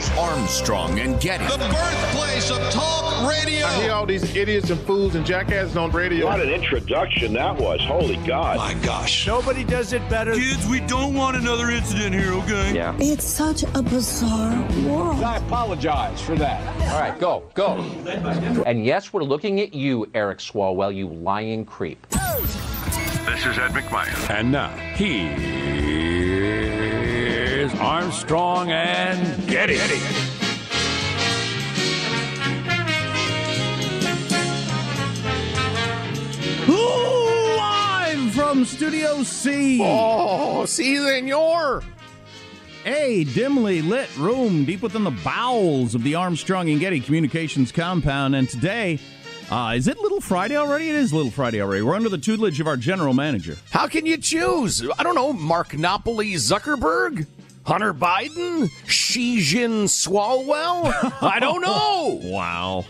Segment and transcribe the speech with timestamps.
[0.00, 1.44] Here's Armstrong and Getty.
[1.44, 3.66] The birthplace of talk radio.
[3.66, 6.24] I hear all these idiots and fools and jackasses on radio.
[6.24, 7.82] What an introduction that was.
[7.82, 8.56] Holy God.
[8.56, 9.26] My gosh.
[9.26, 10.32] Nobody does it better.
[10.32, 12.74] Kids, we don't want another incident here, okay?
[12.74, 12.96] Yeah.
[12.98, 15.22] It's such a bizarre world.
[15.22, 16.66] I apologize for that.
[16.92, 17.76] All right, go, go.
[18.64, 22.06] And yes, we're looking at you, Eric Swalwell, you lying creep.
[22.08, 24.30] This is Ed McMahon.
[24.30, 26.09] And now, here's
[27.80, 29.78] Armstrong and Getty.
[36.68, 39.80] Live from Studio C.
[39.82, 41.82] Oh, see, senor.
[42.84, 48.36] A dimly lit room deep within the bowels of the Armstrong and Getty Communications compound.
[48.36, 48.98] And today,
[49.50, 50.90] uh, is it Little Friday already?
[50.90, 51.80] It is Little Friday already.
[51.80, 53.56] We're under the tutelage of our general manager.
[53.70, 54.86] How can you choose?
[54.98, 55.32] I don't know.
[55.32, 57.26] Mark Napoli Zuckerberg?
[57.64, 58.70] Hunter Biden?
[58.86, 60.92] Xi Jin Swalwell?
[61.22, 62.20] I don't know.
[62.30, 62.84] Wow.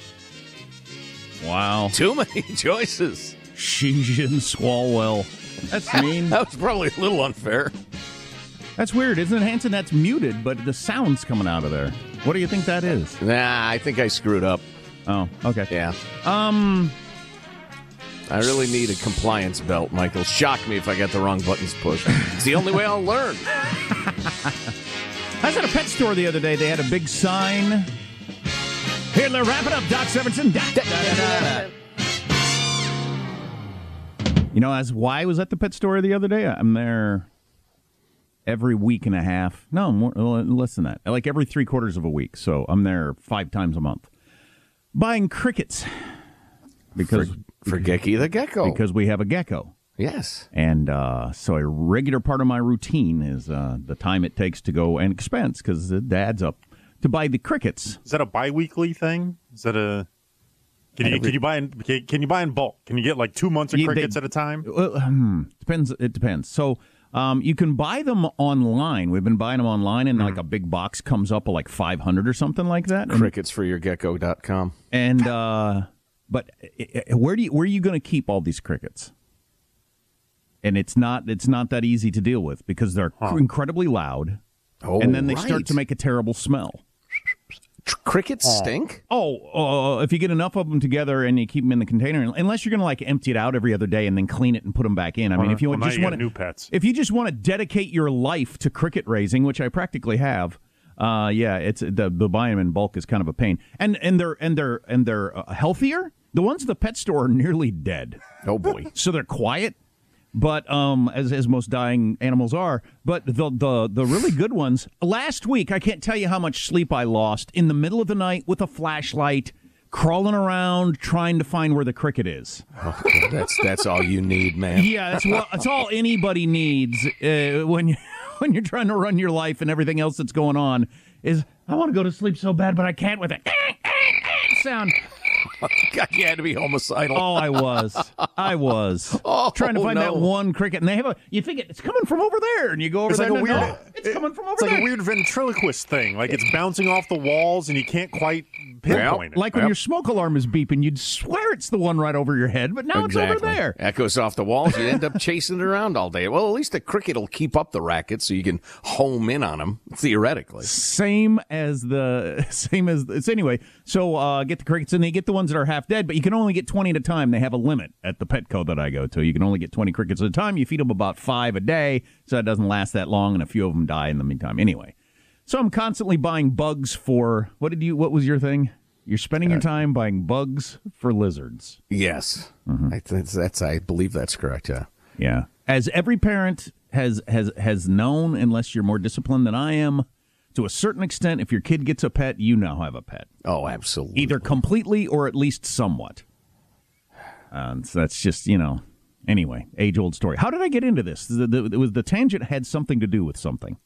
[1.44, 1.88] Wow.
[1.92, 3.34] Too many choices.
[3.54, 5.24] Xi Jin Swalwell.
[5.70, 6.28] That's mean.
[6.30, 7.72] that was probably a little unfair.
[8.76, 9.72] That's weird, isn't it, Hanson?
[9.72, 11.90] That's muted, but the sound's coming out of there.
[12.24, 13.20] What do you think that is?
[13.20, 14.60] Nah, I think I screwed up.
[15.06, 15.66] Oh, okay.
[15.70, 15.92] Yeah.
[16.24, 16.90] Um,
[18.30, 20.22] I really need a compliance belt, Michael.
[20.24, 22.06] Shock me if I get the wrong buttons pushed.
[22.08, 23.36] It's the only way I'll learn.
[24.26, 26.56] I was at a pet store the other day.
[26.56, 27.84] They had a big sign.
[29.14, 30.52] Here, let's wrap it up, Doc Severinsen.
[30.52, 31.68] Da, da, da,
[34.52, 37.28] you know, as why I was at the pet store the other day, I'm there
[38.46, 39.66] every week and a half.
[39.70, 41.00] No, more less than that.
[41.06, 42.36] Like every three quarters of a week.
[42.36, 44.08] So I'm there five times a month
[44.94, 45.84] buying crickets
[46.96, 47.30] because
[47.64, 49.74] for, for Gecky the gecko because we have a gecko.
[50.00, 54.36] Yes, and uh, so a regular part of my routine is uh, the time it
[54.36, 56.64] takes to go and expense because it adds up
[57.02, 57.98] to buy the crickets.
[58.04, 59.36] Is that a biweekly thing?
[59.52, 60.08] Is that a
[60.96, 62.84] can you, can you buy in can you buy in bulk?
[62.84, 64.64] Can you get like two months of crickets they, at a time?
[64.66, 65.92] Well, hmm, depends.
[65.98, 66.48] It depends.
[66.48, 66.78] So
[67.14, 69.10] um, you can buy them online.
[69.10, 70.24] We've been buying them online, and mm.
[70.24, 73.08] like a big box comes up of like five hundred or something like that.
[73.08, 74.72] Cricketsforyourgecko.com.
[74.92, 75.82] And uh,
[76.28, 76.50] but
[77.12, 79.12] where do you where are you going to keep all these crickets?
[80.62, 83.36] And it's not it's not that easy to deal with because they're huh.
[83.36, 84.38] incredibly loud,
[84.82, 85.46] oh, and then they right.
[85.46, 86.84] start to make a terrible smell.
[88.04, 88.62] Crickets oh.
[88.62, 89.02] stink.
[89.10, 91.86] Oh, uh, if you get enough of them together and you keep them in the
[91.86, 94.54] container, unless you're going to like empty it out every other day and then clean
[94.54, 95.32] it and put them back in.
[95.32, 98.10] I mean, if you just want new pets, if you just want to dedicate your
[98.10, 100.58] life to cricket raising, which I practically have,
[100.98, 103.96] uh, yeah, it's the the buying them in bulk is kind of a pain, and
[104.02, 106.12] and they're and they're and they're uh, healthier.
[106.34, 108.20] The ones at the pet store are nearly dead.
[108.46, 108.84] Oh boy!
[108.94, 109.74] so they're quiet
[110.32, 112.82] but um, as as most dying animals are.
[113.04, 114.88] But the the the really good ones.
[115.02, 118.06] Last week, I can't tell you how much sleep I lost in the middle of
[118.06, 119.52] the night with a flashlight,
[119.90, 122.64] crawling around trying to find where the cricket is.
[122.82, 124.84] Oh, that's that's all you need, man.
[124.84, 127.96] Yeah, that's what that's all anybody needs uh, when you
[128.38, 130.86] when you're trying to run your life and everything else that's going on.
[131.22, 133.46] Is I want to go to sleep so bad, but I can't with it
[134.62, 134.92] sound.
[135.60, 137.16] God, you had to be homicidal.
[137.16, 137.96] Oh, I was.
[138.36, 139.18] I was.
[139.24, 140.02] oh, trying to find no.
[140.02, 140.80] that one cricket.
[140.80, 143.10] And they have a, you think it's coming from over there, and you go over
[143.10, 143.30] it's there.
[143.30, 144.70] Like a weird, no, it's it, coming from over it's there.
[144.70, 146.16] It's like a weird ventriloquist thing.
[146.16, 148.46] Like it's bouncing off the walls, and you can't quite
[148.82, 149.38] pinpoint it.
[149.38, 152.48] Like when your smoke alarm is beeping, you'd swear it's the one right over your
[152.48, 153.34] head, but now exactly.
[153.34, 153.76] it's over there.
[153.78, 154.76] Echoes off the walls.
[154.76, 156.28] You end up chasing it around all day.
[156.28, 159.42] Well, at least the cricket will keep up the racket, so you can home in
[159.42, 160.64] on them theoretically.
[160.64, 163.60] Same as the same as it's anyway.
[163.84, 166.16] So uh, get the crickets, and they get the ones that are half dead, but
[166.16, 167.30] you can only get twenty at a time.
[167.30, 169.22] They have a limit at the Petco that I go to.
[169.24, 170.56] You can only get twenty crickets at a time.
[170.56, 173.46] You feed them about five a day, so it doesn't last that long, and a
[173.46, 174.58] few of them die in the meantime.
[174.58, 174.94] Anyway,
[175.46, 177.96] so I'm constantly buying bugs for what did you?
[177.96, 178.70] What was your thing?
[179.06, 181.80] You're spending your time buying bugs for lizards.
[181.88, 182.94] Yes, Mm-hmm.
[182.94, 183.60] I that's.
[183.62, 184.68] I believe that's correct.
[184.68, 184.84] Yeah.
[185.18, 185.44] Yeah.
[185.66, 190.04] As every parent has has has known, unless you're more disciplined than I am,
[190.54, 193.28] to a certain extent, if your kid gets a pet, you now have a pet.
[193.44, 194.20] Oh, absolutely.
[194.20, 196.24] Either completely or at least somewhat.
[197.50, 198.80] And so that's just you know.
[199.28, 200.36] Anyway, age old story.
[200.38, 201.26] How did I get into this?
[201.26, 203.76] The, the, it was the tangent had something to do with something.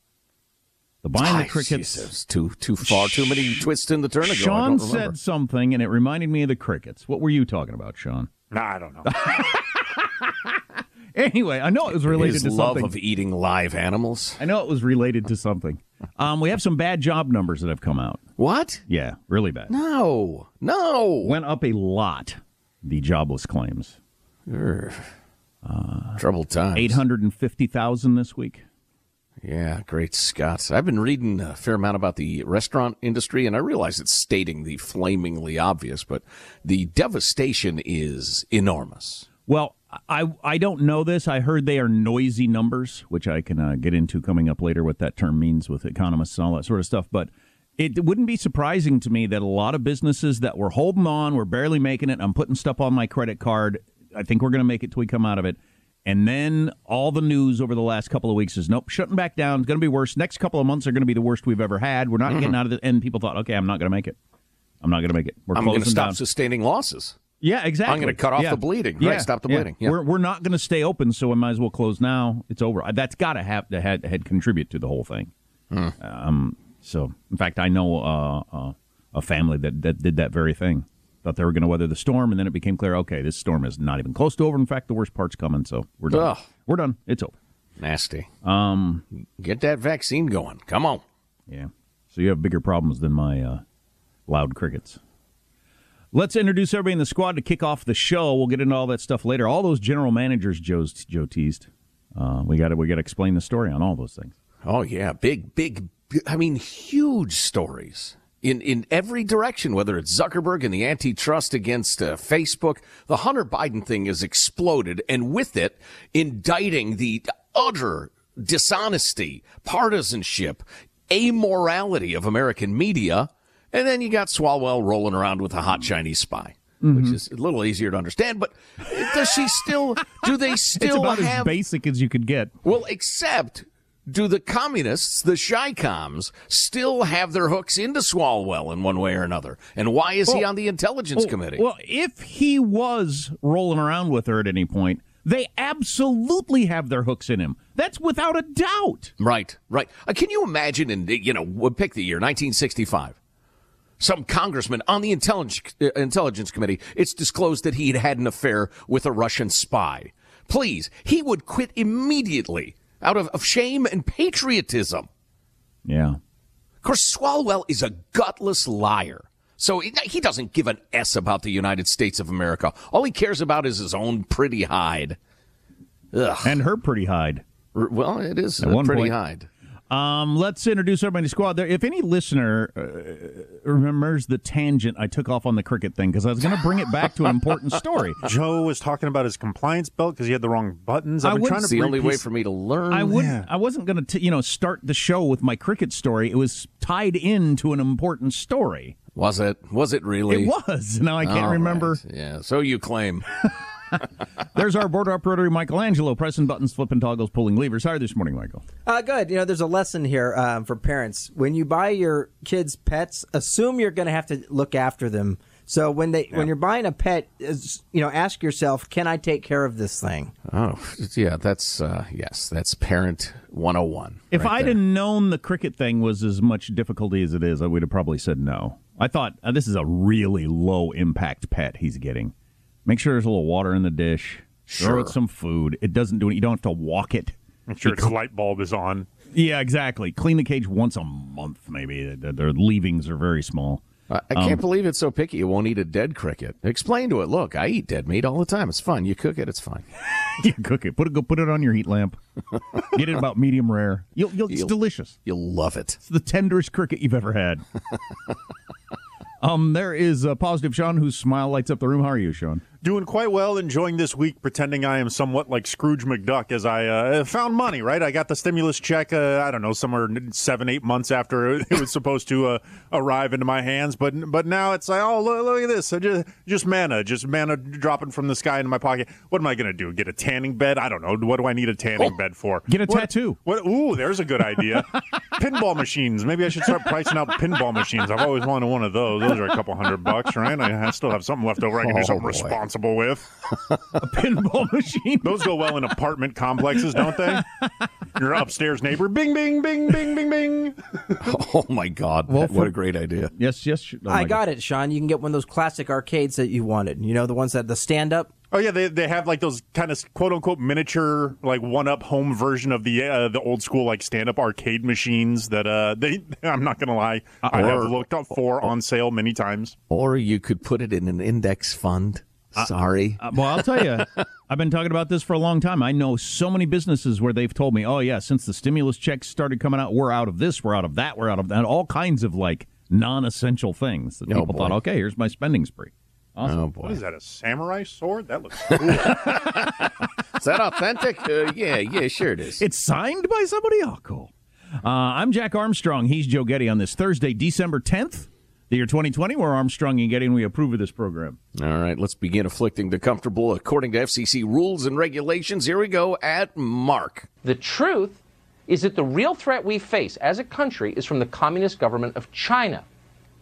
[1.02, 1.94] The buying the crickets.
[1.94, 4.32] Jesus, too too far, too many twists in the turn ago.
[4.34, 7.08] Sean said something, and it reminded me of the crickets.
[7.08, 8.28] What were you talking about, Sean?
[8.50, 9.02] Nah, I don't know.
[11.14, 12.84] Anyway, I know it was related His to love something.
[12.86, 14.36] of eating live animals.
[14.40, 15.80] I know it was related to something.
[16.18, 18.20] Um, we have some bad job numbers that have come out.
[18.36, 18.82] What?
[18.88, 19.70] Yeah, really bad.
[19.70, 21.24] No, no.
[21.26, 22.36] Went up a lot.
[22.82, 24.00] The jobless claims.
[24.52, 26.76] Uh, Trouble times.
[26.78, 28.64] Eight hundred and fifty thousand this week.
[29.42, 30.70] Yeah, great Scott.
[30.70, 34.62] I've been reading a fair amount about the restaurant industry, and I realize it's stating
[34.64, 36.22] the flamingly obvious, but
[36.64, 39.26] the devastation is enormous.
[39.46, 39.76] Well,
[40.08, 41.26] I I don't know this.
[41.28, 44.84] I heard they are noisy numbers, which I can uh, get into coming up later.
[44.84, 47.28] What that term means with economists and all that sort of stuff, but.
[47.76, 51.34] It wouldn't be surprising to me that a lot of businesses that were holding on,
[51.34, 52.20] were barely making it.
[52.20, 53.80] I'm putting stuff on my credit card.
[54.14, 55.56] I think we're going to make it till we come out of it.
[56.06, 59.34] And then all the news over the last couple of weeks is nope, shutting back
[59.34, 59.58] down.
[59.58, 60.16] It's going to be worse.
[60.16, 62.10] Next couple of months are going to be the worst we've ever had.
[62.10, 62.40] We're not mm-hmm.
[62.40, 62.80] getting out of it.
[62.82, 64.16] And people thought, okay, I'm not going to make it.
[64.82, 65.36] I'm not going to make it.
[65.46, 66.14] We're I'm going to stop down.
[66.14, 67.18] sustaining losses.
[67.44, 67.92] Yeah, exactly.
[67.92, 68.52] I'm going to cut off yeah.
[68.52, 68.96] the bleeding.
[69.02, 69.10] Yeah.
[69.10, 69.56] Right, stop the yeah.
[69.56, 69.76] bleeding.
[69.78, 69.90] Yeah.
[69.90, 72.42] We're, we're not going to stay open, so we might as well close now.
[72.48, 72.82] It's over.
[72.94, 75.32] That's got to have to had, had contribute to the whole thing.
[75.70, 75.88] Hmm.
[76.00, 78.72] Um, so, in fact, I know uh, uh,
[79.12, 80.86] a family that, that did that very thing.
[81.22, 83.36] Thought they were going to weather the storm, and then it became clear, okay, this
[83.36, 84.56] storm is not even close to over.
[84.56, 86.22] In fact, the worst part's coming, so we're done.
[86.22, 86.38] Ugh.
[86.66, 86.96] We're done.
[87.06, 87.36] It's over.
[87.78, 88.26] Nasty.
[88.42, 89.04] Um,
[89.42, 90.60] Get that vaccine going.
[90.66, 91.02] Come on.
[91.46, 91.66] Yeah.
[92.08, 93.58] So you have bigger problems than my uh,
[94.26, 94.98] loud crickets.
[96.16, 98.32] Let's introduce everybody in the squad to kick off the show.
[98.36, 99.48] We'll get into all that stuff later.
[99.48, 101.66] All those general managers Joe's, Joe teased.
[102.16, 104.32] Uh, we got to we got to explain the story on all those things.
[104.64, 105.88] Oh yeah, big big.
[106.24, 112.00] I mean, huge stories in, in every direction, whether it's Zuckerberg and the antitrust against
[112.00, 112.76] uh, Facebook.
[113.08, 115.80] The Hunter Biden thing has exploded, and with it,
[116.12, 117.24] indicting the
[117.56, 120.62] utter dishonesty, partisanship,
[121.10, 123.30] amorality of American media.
[123.74, 126.54] And then you got Swalwell rolling around with a hot Chinese spy.
[126.82, 127.02] Mm-hmm.
[127.02, 128.52] Which is a little easier to understand, but
[129.14, 129.96] does she still?
[130.24, 132.50] Do they still it's about have as basic as you could get?
[132.62, 133.64] Well, except
[134.10, 139.22] do the communists, the Chi-Coms, still have their hooks into Swalwell in one way or
[139.22, 139.56] another?
[139.76, 141.58] And why is well, he on the Intelligence well, Committee?
[141.58, 147.04] Well, if he was rolling around with her at any point, they absolutely have their
[147.04, 147.56] hooks in him.
[147.74, 149.14] That's without a doubt.
[149.18, 149.88] Right, right.
[150.06, 150.90] Uh, can you imagine?
[150.90, 153.18] And you know, pick the year 1965.
[153.98, 156.80] Some congressman on the intelligence, uh, intelligence committee.
[156.96, 160.12] It's disclosed that he had had an affair with a Russian spy.
[160.48, 165.08] Please, he would quit immediately out of, of shame and patriotism.
[165.84, 166.14] Yeah.
[166.76, 169.30] Of course, Swalwell is a gutless liar.
[169.56, 172.74] So he doesn't give an S about the United States of America.
[172.92, 175.16] All he cares about is his own pretty hide.
[176.12, 176.36] Ugh.
[176.44, 177.44] And her pretty hide.
[177.72, 179.12] Well, it is At a pretty point.
[179.12, 179.48] hide.
[179.94, 181.66] Um, let's introduce everybody to squad there.
[181.66, 186.26] If any listener uh, remembers the tangent I took off on the cricket thing, because
[186.26, 188.12] I was going to bring it back to an important story.
[188.28, 191.24] Joe was talking about his compliance belt because he had the wrong buttons.
[191.24, 192.92] I've I been trying to the only way for me to learn.
[192.92, 193.24] I would.
[193.24, 193.44] Yeah.
[193.48, 196.28] I wasn't going to, you know, start the show with my cricket story.
[196.30, 198.96] It was tied into an important story.
[199.14, 199.58] Was it?
[199.70, 200.44] Was it really?
[200.44, 201.00] It was.
[201.00, 201.90] Now I can't All remember.
[202.04, 202.14] Right.
[202.14, 202.40] Yeah.
[202.40, 203.24] So you claim.
[204.56, 207.84] there's our board operator, Michelangelo, pressing buttons, flipping toggles, pulling levers.
[207.84, 208.62] How are you this morning, Michael?
[208.86, 209.30] Uh, good.
[209.30, 211.30] You know, there's a lesson here um, for parents.
[211.34, 215.38] When you buy your kids pets, assume you're going to have to look after them.
[215.66, 216.36] So when they yeah.
[216.36, 220.00] when you're buying a pet, you know, ask yourself, can I take care of this
[220.00, 220.32] thing?
[220.52, 220.78] Oh,
[221.16, 224.20] yeah, that's uh, yes, that's parent 101.
[224.30, 224.74] If right I'd there.
[224.74, 227.90] have known the cricket thing was as much difficulty as it is, I would have
[227.90, 228.78] probably said no.
[228.98, 232.34] I thought uh, this is a really low impact pet he's getting.
[232.86, 234.40] Make sure there's a little water in the dish.
[234.66, 234.88] Sure.
[234.88, 235.78] Throw it some food.
[235.80, 236.34] It doesn't do it.
[236.34, 237.32] You don't have to walk it.
[237.66, 239.06] Make sure its light bulb is on.
[239.32, 240.12] Yeah, exactly.
[240.12, 242.14] Clean the cage once a month, maybe.
[242.14, 243.82] Their leavings are very small.
[244.10, 245.40] I can't um, believe it's so picky.
[245.40, 246.56] It won't eat a dead cricket.
[246.62, 247.28] Explain to it.
[247.28, 248.68] Look, I eat dead meat all the time.
[248.68, 249.06] It's fun.
[249.06, 249.82] You cook it, it's fine.
[250.44, 250.94] you cook it.
[250.94, 251.14] Put it.
[251.14, 252.18] Go put it on your heat lamp.
[252.98, 254.04] Get it about medium rare.
[254.14, 255.18] You'll, you'll, it's you'll, delicious.
[255.24, 255.94] You'll love it.
[255.94, 257.62] It's the tenderest cricket you've ever had.
[259.42, 262.02] um, there is a positive Sean whose smile lights up the room.
[262.02, 262.60] How are you, Sean?
[262.84, 266.86] Doing quite well, enjoying this week, pretending I am somewhat like Scrooge McDuck as I
[266.86, 268.02] uh, found money, right?
[268.02, 271.80] I got the stimulus check, uh, I don't know, somewhere seven, eight months after it
[271.80, 272.58] was supposed to uh,
[272.92, 273.96] arrive into my hands.
[273.96, 275.94] But but now it's like, oh, look, look at this.
[275.94, 279.08] I just, just manna, just manna dropping from the sky into my pocket.
[279.30, 279.90] What am I going to do?
[279.94, 280.76] Get a tanning bed?
[280.76, 281.16] I don't know.
[281.26, 282.62] What do I need a tanning oh, bed for?
[282.68, 283.38] Get a what, tattoo.
[283.44, 283.66] What?
[283.66, 284.84] Ooh, there's a good idea.
[285.36, 286.26] pinball machines.
[286.26, 288.10] Maybe I should start pricing out pinball machines.
[288.10, 289.22] I've always wanted one of those.
[289.22, 290.60] Those are a couple hundred bucks, right?
[290.60, 292.28] I, I still have something left over I can oh, do something boy.
[292.28, 293.30] responsible with
[293.70, 295.20] a pinball machine.
[295.22, 297.40] Those go well in apartment complexes, don't they?
[298.20, 300.74] Your upstairs neighbor, bing, bing, bing, bing, bing, bing.
[301.54, 302.28] Oh my God!
[302.28, 303.30] Well, what a great idea.
[303.38, 303.94] Yes, yes.
[304.04, 304.48] Oh I got God.
[304.48, 304.90] it, Sean.
[304.90, 307.04] You can get one of those classic arcades that you wanted.
[307.04, 308.32] You know, the ones that the stand up.
[308.52, 312.02] Oh yeah, they they have like those kind of quote unquote miniature like one up
[312.02, 315.94] home version of the uh, the old school like stand up arcade machines that uh
[315.98, 319.76] they I'm not gonna lie I have looked up for on sale many times.
[319.88, 322.22] Or you could put it in an index fund
[322.66, 323.16] Sorry.
[323.20, 324.04] Uh, well, I'll tell you,
[324.50, 325.82] I've been talking about this for a long time.
[325.82, 329.28] I know so many businesses where they've told me, "Oh yeah, since the stimulus checks
[329.28, 331.64] started coming out, we're out of this, we're out of that, we're out of that."
[331.64, 334.58] All kinds of like non-essential things that Oh, people boy.
[334.58, 335.90] thought, "Okay, here's my spending spree."
[336.36, 336.58] Awesome.
[336.58, 336.88] Oh boy.
[336.88, 337.14] is that?
[337.14, 338.26] A samurai sword?
[338.28, 338.78] That looks cool.
[338.80, 341.20] Is that authentic?
[341.28, 342.60] Uh, yeah, yeah, sure it is.
[342.60, 343.76] It's signed by somebody.
[343.84, 344.30] Oh, cool.
[344.84, 346.06] Uh, I'm Jack Armstrong.
[346.06, 348.28] He's Joe Getty on this Thursday, December 10th,
[348.74, 349.36] the year 2020.
[349.36, 351.38] We're Armstrong and Getty, and we approve of this program.
[351.62, 355.64] All right, let's begin afflicting the comfortable according to FCC rules and regulations.
[355.64, 357.28] Here we go at Mark.
[357.44, 358.20] The truth
[358.66, 362.16] is that the real threat we face as a country is from the communist government
[362.16, 362.82] of China,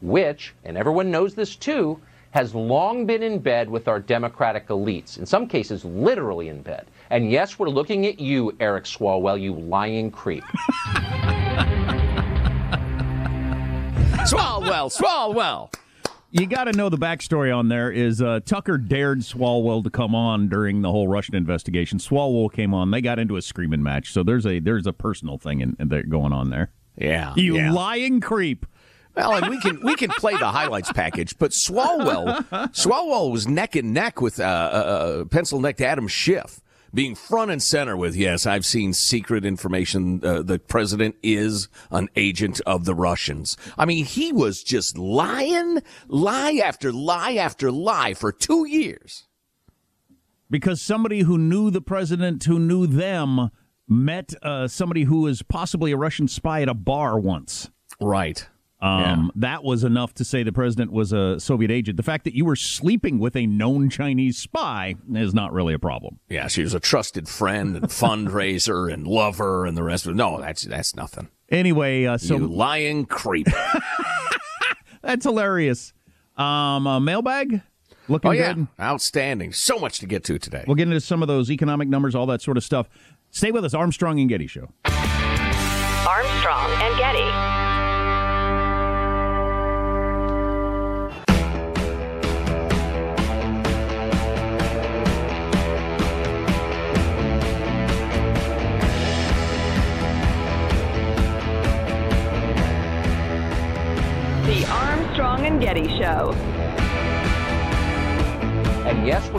[0.03, 1.99] which, and everyone knows this too,
[2.33, 6.85] has long been in bed with our democratic elites, in some cases, literally in bed.
[7.09, 10.45] And yes, we're looking at you, Eric Swalwell, you lying creep.
[14.27, 15.73] Swalwell, Swalwell.
[16.31, 20.15] You got to know the backstory on there is uh, Tucker dared Swalwell to come
[20.15, 21.99] on during the whole Russian investigation.
[21.99, 22.91] Swalwell came on.
[22.91, 24.13] They got into a screaming match.
[24.13, 26.71] So there's a there's a personal thing in, in there going on there.
[26.97, 27.73] Yeah, You yeah.
[27.73, 28.65] lying creep.
[29.15, 33.77] Well, and we can we can play the highlights package, but Swalwell Swalwell was neck
[33.77, 36.62] and neck with uh, uh, pencil necked Adam Schiff,
[36.95, 40.21] being front and center with yes, I've seen secret information.
[40.25, 43.57] Uh, the president is an agent of the Russians.
[43.79, 49.27] I mean, he was just lying, lie after lie after lie for two years.
[50.51, 53.51] because somebody who knew the president, who knew them,
[53.89, 57.71] met uh, somebody who was possibly a Russian spy at a bar once.
[58.01, 58.47] Right.
[58.83, 61.97] Um, That was enough to say the president was a Soviet agent.
[61.97, 65.79] The fact that you were sleeping with a known Chinese spy is not really a
[65.79, 66.19] problem.
[66.29, 70.17] Yeah, she was a trusted friend and fundraiser and lover and the rest of it.
[70.17, 71.29] No, that's that's nothing.
[71.49, 73.47] Anyway, uh, so you lying creep.
[75.03, 75.93] that's hilarious.
[76.37, 77.61] Um, uh, mailbag
[78.09, 78.67] looking oh yeah, good.
[78.81, 79.53] outstanding.
[79.53, 80.65] So much to get to today.
[80.67, 82.89] We'll get into some of those economic numbers, all that sort of stuff.
[83.31, 84.69] Stay with us, Armstrong and Getty Show.
[84.85, 87.32] Armstrong and Getty.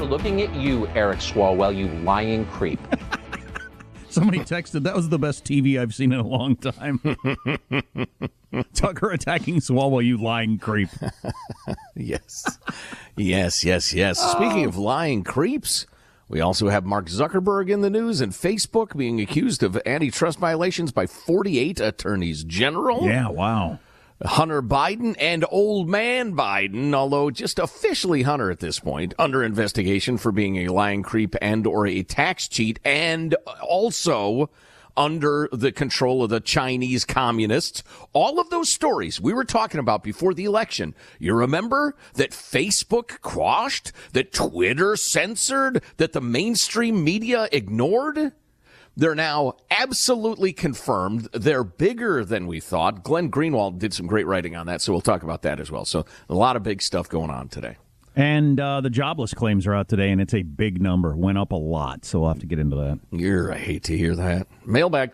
[0.03, 2.79] Looking at you, Eric Swalwell, you lying creep.
[4.09, 6.99] Somebody texted that was the best TV I've seen in a long time.
[8.75, 10.89] Tucker attacking Swalwell, you lying creep.
[11.95, 12.59] yes.
[13.17, 14.19] Yes, yes, yes.
[14.19, 15.87] Speaking of lying creeps,
[16.27, 20.91] we also have Mark Zuckerberg in the news and Facebook being accused of antitrust violations
[20.91, 23.03] by 48 attorneys general.
[23.07, 23.79] Yeah, wow.
[24.25, 30.17] Hunter Biden and old man Biden, although just officially Hunter at this point, under investigation
[30.17, 34.49] for being a lying creep and or a tax cheat and also
[34.95, 37.83] under the control of the Chinese communists.
[38.13, 40.93] All of those stories we were talking about before the election.
[41.19, 48.33] You remember that Facebook quashed, that Twitter censored, that the mainstream media ignored?
[48.95, 51.27] They're now absolutely confirmed.
[51.33, 53.03] They're bigger than we thought.
[53.03, 55.85] Glenn Greenwald did some great writing on that, so we'll talk about that as well.
[55.85, 57.77] So a lot of big stuff going on today.
[58.15, 61.15] And uh, the jobless claims are out today, and it's a big number.
[61.15, 62.99] Went up a lot, so we'll have to get into that.
[63.11, 64.47] You're, I hate to hear that.
[64.65, 65.11] Mailbag.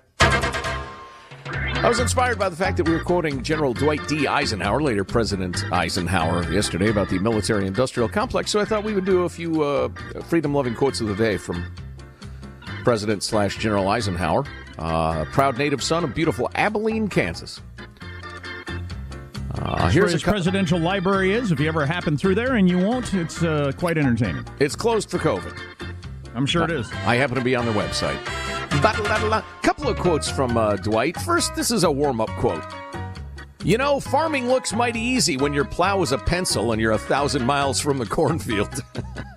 [1.45, 4.27] I was inspired by the fact that we were quoting General Dwight D.
[4.27, 8.51] Eisenhower, later President Eisenhower, yesterday about the military industrial complex.
[8.51, 9.87] So I thought we would do a few uh,
[10.25, 11.63] freedom loving quotes of the day from
[12.83, 14.45] President slash General Eisenhower,
[14.77, 17.61] uh, proud native son of beautiful Abilene, Kansas.
[19.55, 21.51] Uh, Here's where his cou- presidential library is.
[21.51, 24.45] If you ever happen through there, and you won't, it's uh, quite entertaining.
[24.59, 25.59] It's closed for COVID.
[26.35, 26.89] I'm sure it is.
[27.05, 28.23] I happen to be on their website.
[28.81, 29.41] Ba-da-da-da-da.
[29.63, 31.17] Couple of quotes from uh, Dwight.
[31.21, 32.63] First, this is a warm up quote.
[33.63, 36.97] You know, farming looks mighty easy when your plow is a pencil and you're a
[36.97, 38.83] thousand miles from the cornfield.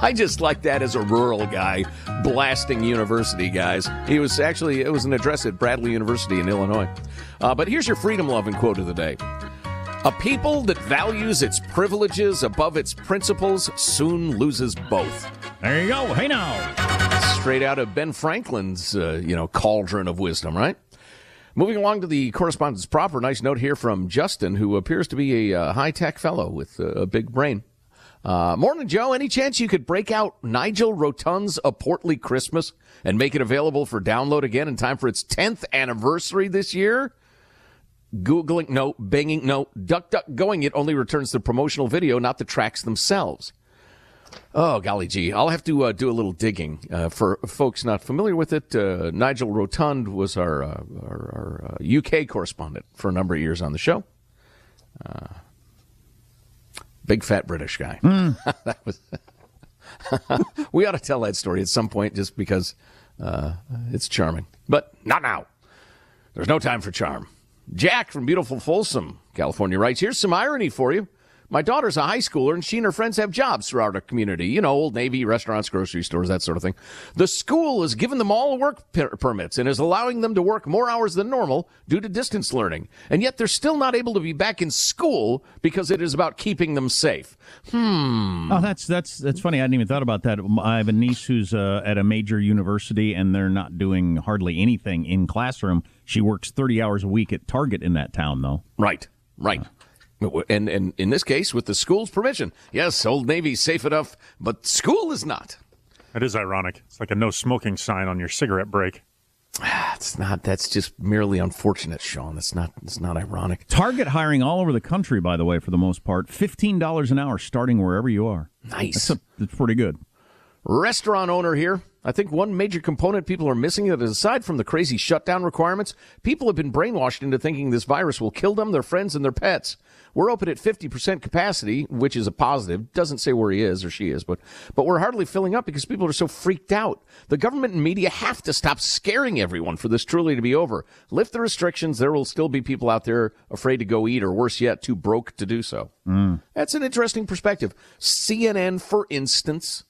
[0.00, 1.84] I just like that as a rural guy
[2.22, 3.88] blasting university guys.
[4.06, 6.88] He was actually, it was an address at Bradley University in Illinois.
[7.40, 9.16] Uh, but here's your freedom loving quote of the day.
[10.04, 15.30] A people that values its privileges above its principles soon loses both.
[15.62, 16.12] There you go.
[16.12, 16.52] Hey now.
[17.40, 20.76] Straight out of Ben Franklin's, uh, you know, cauldron of wisdom, right?
[21.54, 23.20] Moving along to the correspondence proper.
[23.20, 26.80] Nice note here from Justin, who appears to be a uh, high tech fellow with
[26.80, 27.62] uh, a big brain.
[28.24, 29.12] Uh, morning, Joe.
[29.12, 32.72] Any chance you could break out Nigel Rotund's A Portly Christmas
[33.04, 37.12] and make it available for download again in time for its 10th anniversary this year?
[38.14, 38.94] Googling, no.
[38.98, 39.68] Banging, no.
[39.84, 43.52] Duck, duck, going, it only returns the promotional video, not the tracks themselves.
[44.54, 45.30] Oh, golly gee.
[45.32, 46.80] I'll have to uh, do a little digging.
[46.90, 51.98] Uh, for folks not familiar with it, uh, Nigel Rotund was our, uh, our, our
[51.98, 54.02] UK uh, correspondent for a number of years on the show.
[57.04, 57.98] Uh, big fat British guy.
[58.02, 58.36] Mm.
[58.64, 59.00] that was.
[60.72, 62.74] we ought to tell that story at some point just because
[63.92, 64.46] it's charming.
[64.68, 65.46] But not now.
[66.34, 67.28] There's no time for charm.
[67.74, 71.08] Jack from beautiful Folsom, California writes Here's some irony for you.
[71.50, 74.46] My daughter's a high schooler, and she and her friends have jobs throughout our community.
[74.46, 76.74] You know, Old Navy, restaurants, grocery stores, that sort of thing.
[77.16, 80.66] The school has given them all work per- permits and is allowing them to work
[80.66, 82.88] more hours than normal due to distance learning.
[83.10, 86.36] And yet they're still not able to be back in school because it is about
[86.36, 87.36] keeping them safe.
[87.70, 88.50] Hmm.
[88.50, 89.58] Oh, that's that's that's funny.
[89.58, 90.38] I hadn't even thought about that.
[90.62, 94.60] I have a niece who's uh, at a major university, and they're not doing hardly
[94.60, 95.82] anything in classroom.
[96.04, 98.62] She works thirty hours a week at Target in that town, though.
[98.78, 99.06] Right.
[99.36, 99.62] Right.
[100.20, 102.52] And, and in this case, with the school's permission.
[102.72, 105.58] Yes, Old Navy's safe enough, but school is not.
[106.12, 106.82] That is ironic.
[106.86, 109.02] It's like a no smoking sign on your cigarette break.
[109.60, 110.42] Ah, it's not.
[110.42, 112.34] That's just merely unfortunate, Sean.
[112.34, 112.72] That's not.
[112.82, 113.66] It's not ironic.
[113.68, 116.28] Target hiring all over the country, by the way, for the most part.
[116.28, 118.50] Fifteen dollars an hour, starting wherever you are.
[118.64, 118.94] Nice.
[118.94, 119.98] That's, a, that's pretty good.
[120.64, 121.82] Restaurant owner here.
[122.04, 125.94] I think one major component people are missing is aside from the crazy shutdown requirements,
[126.22, 129.32] people have been brainwashed into thinking this virus will kill them, their friends, and their
[129.32, 129.78] pets.
[130.12, 132.92] We're open at 50% capacity, which is a positive.
[132.92, 134.38] Doesn't say where he is or she is, but,
[134.74, 137.02] but we're hardly filling up because people are so freaked out.
[137.28, 140.84] The government and media have to stop scaring everyone for this truly to be over.
[141.10, 141.98] Lift the restrictions.
[141.98, 144.94] There will still be people out there afraid to go eat or worse yet, too
[144.94, 145.90] broke to do so.
[146.06, 146.42] Mm.
[146.54, 147.74] That's an interesting perspective.
[147.98, 149.84] CNN, for instance,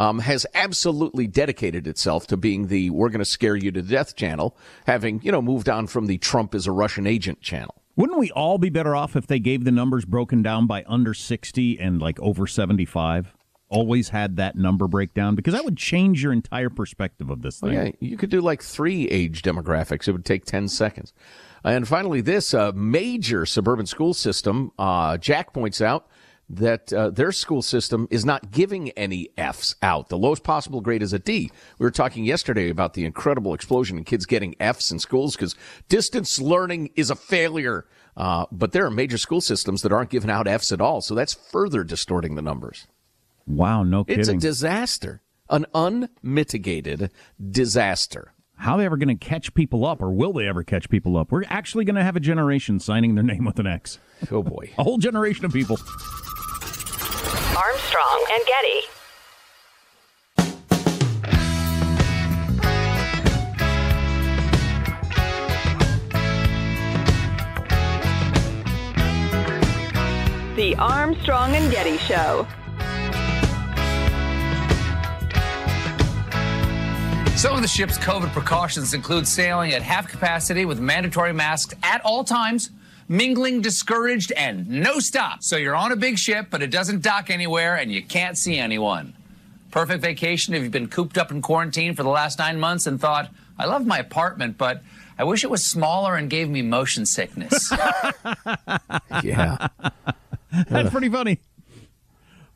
[0.00, 4.16] um, has absolutely dedicated itself to being the we're going to scare you to death
[4.16, 7.74] channel, having, you know, moved on from the Trump is a Russian agent channel.
[7.96, 11.12] Wouldn't we all be better off if they gave the numbers broken down by under
[11.12, 13.34] 60 and like over 75?
[13.68, 17.76] Always had that number breakdown because that would change your entire perspective of this thing.
[17.76, 20.08] Oh, yeah, you could do like three age demographics.
[20.08, 21.12] It would take 10 seconds.
[21.62, 26.08] And finally, this uh, major suburban school system, uh, Jack points out
[26.50, 30.08] that uh, their school system is not giving any Fs out.
[30.08, 31.50] The lowest possible grade is a D.
[31.78, 35.54] We were talking yesterday about the incredible explosion in kids getting Fs in schools because
[35.88, 37.86] distance learning is a failure.
[38.16, 41.14] Uh, but there are major school systems that aren't giving out Fs at all, so
[41.14, 42.88] that's further distorting the numbers.
[43.46, 44.20] Wow, no kidding.
[44.20, 47.12] It's a disaster, an unmitigated
[47.50, 48.32] disaster.
[48.56, 51.16] How are they ever going to catch people up, or will they ever catch people
[51.16, 51.32] up?
[51.32, 53.98] We're actually going to have a generation signing their name with an X.
[54.30, 55.78] Oh boy, a whole generation of people.
[57.62, 58.80] Armstrong and Getty.
[70.56, 72.46] The Armstrong and Getty Show.
[77.36, 82.00] Some of the ship's COVID precautions include sailing at half capacity with mandatory masks at
[82.06, 82.70] all times
[83.10, 85.42] mingling discouraged, and no stop.
[85.42, 88.56] So you're on a big ship, but it doesn't dock anywhere and you can't see
[88.56, 89.14] anyone.
[89.72, 93.00] Perfect vacation if you've been cooped up in quarantine for the last nine months and
[93.00, 94.82] thought, I love my apartment, but
[95.18, 97.70] I wish it was smaller and gave me motion sickness.
[99.24, 99.68] yeah.
[100.68, 101.40] That's pretty funny.